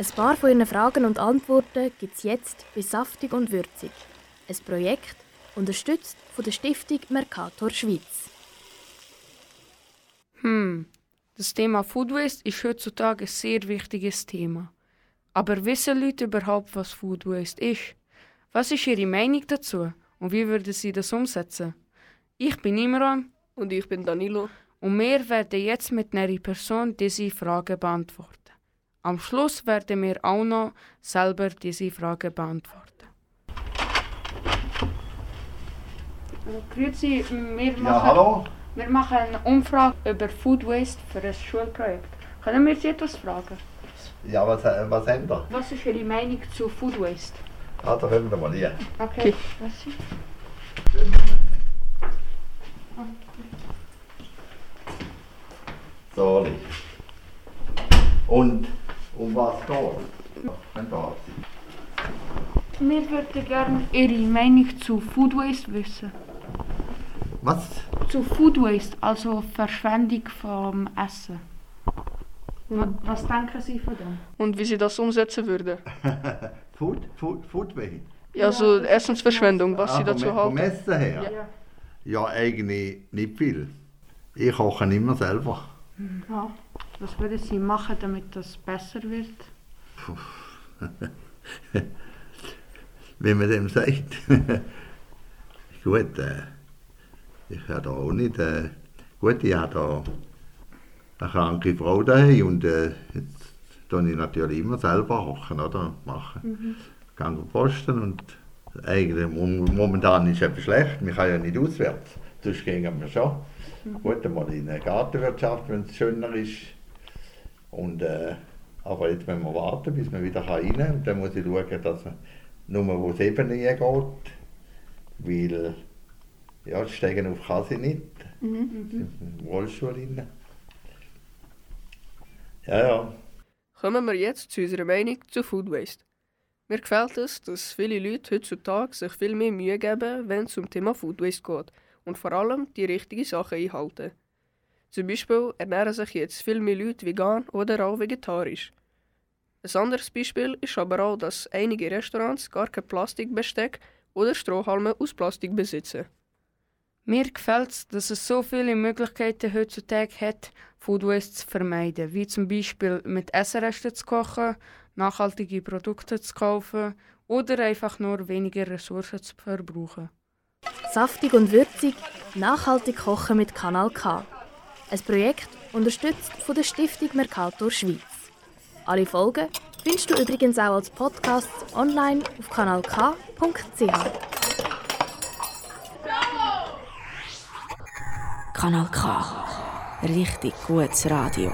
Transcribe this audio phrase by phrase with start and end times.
[0.00, 3.90] Ein paar von Ihren Fragen und Antworten gibt es jetzt bei Saftig und Würzig.
[4.48, 5.14] Ein Projekt,
[5.56, 8.30] unterstützt von der Stiftung Mercator Schweiz.
[10.40, 10.86] Hm,
[11.36, 14.72] das Thema Food Waste ist heutzutage ein sehr wichtiges Thema.
[15.34, 17.94] Aber wissen Leute überhaupt, was Food Waste ist?
[18.52, 21.74] Was ist ihre Meinung dazu und wie würden sie das umsetzen?
[22.38, 24.48] Ich bin Imran Und ich bin Danilo.
[24.80, 28.40] und wir werden jetzt mit einer Person diese Fragen beantworten.
[29.02, 33.06] Am Schluss werden wir auch noch selber diese Fragen beantworten.
[36.74, 38.44] Grüezi, wir Ja, hallo?
[38.74, 42.04] Wir machen eine Umfrage über Food Waste für ein Schulprojekt.
[42.44, 43.56] Können wir Sie etwas fragen?
[44.24, 45.46] Ja, was, was haben wir?
[45.48, 47.38] Was ist Ihre Meinung zu Food Waste?
[47.82, 48.72] Ah, da kommen wir mal hier.
[48.98, 49.34] Okay.
[49.60, 49.94] Merci.
[56.14, 56.46] So,
[58.26, 58.68] Und
[59.20, 59.76] um was geht
[60.44, 60.50] es?
[60.74, 62.90] Wenn da sind.
[62.90, 66.10] Wir würden gerne Ihre Meinung zu Food Waste wissen.
[67.42, 67.68] Was?
[68.08, 71.38] Zu Food Waste, also Verschwendung vom Essen.
[72.68, 74.18] Was, was denken Sie von dem?
[74.38, 75.78] Und wie sie das umsetzen würden.
[76.72, 76.98] Food?
[77.16, 78.00] Food, Food Waste?
[78.34, 80.72] Ja, so Essensverschwendung, was sie Ah, dazu vom, vom halten.
[80.72, 81.22] Essen her?
[81.22, 81.48] Ja.
[82.04, 83.68] Ja, eigentlich nicht viel.
[84.34, 85.64] Ich koche immer selber.
[86.28, 86.50] ja.
[87.00, 89.28] Was würden Sie machen, damit das besser wird?
[93.18, 94.16] Wie man dem sagt.
[95.84, 96.42] gut, äh,
[97.48, 98.38] ich habe da auch nicht.
[98.38, 98.70] Äh,
[99.20, 100.02] gut, ich habe da
[101.20, 103.54] eine kranke Frau daheim und äh, jetzt
[103.88, 105.94] tue ich natürlich immer selber kochen, oder?
[106.04, 106.40] Machen.
[106.42, 106.76] Mhm.
[107.16, 108.22] Gehe posten und
[108.84, 110.98] eigentlich mom- momentan ist es etwas schlecht.
[111.04, 112.12] Wir können ja nicht auswärts.
[112.42, 113.32] Sonst gehen wir schon.
[114.02, 116.58] Gut, einmal in eine Gartenwirtschaft, wenn es schöner ist.
[117.70, 118.34] Und, äh,
[118.84, 120.94] aber jetzt müssen wir warten, bis man wieder rein kann.
[120.96, 122.14] Und dann muss ich schauen, dass man
[122.66, 123.80] nur wo es eben nie geht.
[125.18, 125.74] Weil,
[126.64, 128.02] ja, steigen auf kann sie nicht.
[128.40, 129.08] Mhm.
[129.20, 130.26] Im Rollstuhl rein.
[132.66, 133.14] Ja, ja.
[133.80, 136.04] Kommen wir jetzt zu unserer Meinung zu Food Waste.
[136.68, 140.70] Mir gefällt es, dass viele Leute heutzutage sich viel mehr Mühe geben, wenn es um
[140.70, 141.72] Thema Food Waste geht
[142.04, 144.12] und vor allem die richtigen Sachen einhalten.
[144.90, 148.72] Zum Beispiel ernähren sich jetzt viel mehr Leute vegan oder auch vegetarisch.
[149.62, 153.78] Ein anderes Beispiel ist aber auch, dass einige Restaurants gar kein Plastikbesteck
[154.14, 156.06] oder Strohhalme aus Plastik besitzen.
[157.04, 162.26] Mir gefällt es, dass es so viele Möglichkeiten heutzutage hat, Food Waste zu vermeiden, wie
[162.26, 164.56] zum Beispiel mit Essenresten zu kochen,
[164.94, 166.94] nachhaltige Produkte zu kaufen
[167.26, 170.08] oder einfach nur weniger Ressourcen zu verbrauchen.
[170.92, 171.94] Saftig und würzig,
[172.34, 174.24] nachhaltig kochen mit Kanal K.
[174.90, 178.00] Ein Projekt unterstützt von der Stiftung Mercator Schweiz.
[178.86, 179.48] Alle Folgen
[179.84, 183.00] findest du übrigens auch als Podcast online auf kanalk.ch.
[188.52, 189.46] Kanal K.
[190.02, 191.52] Richtig gutes Radio.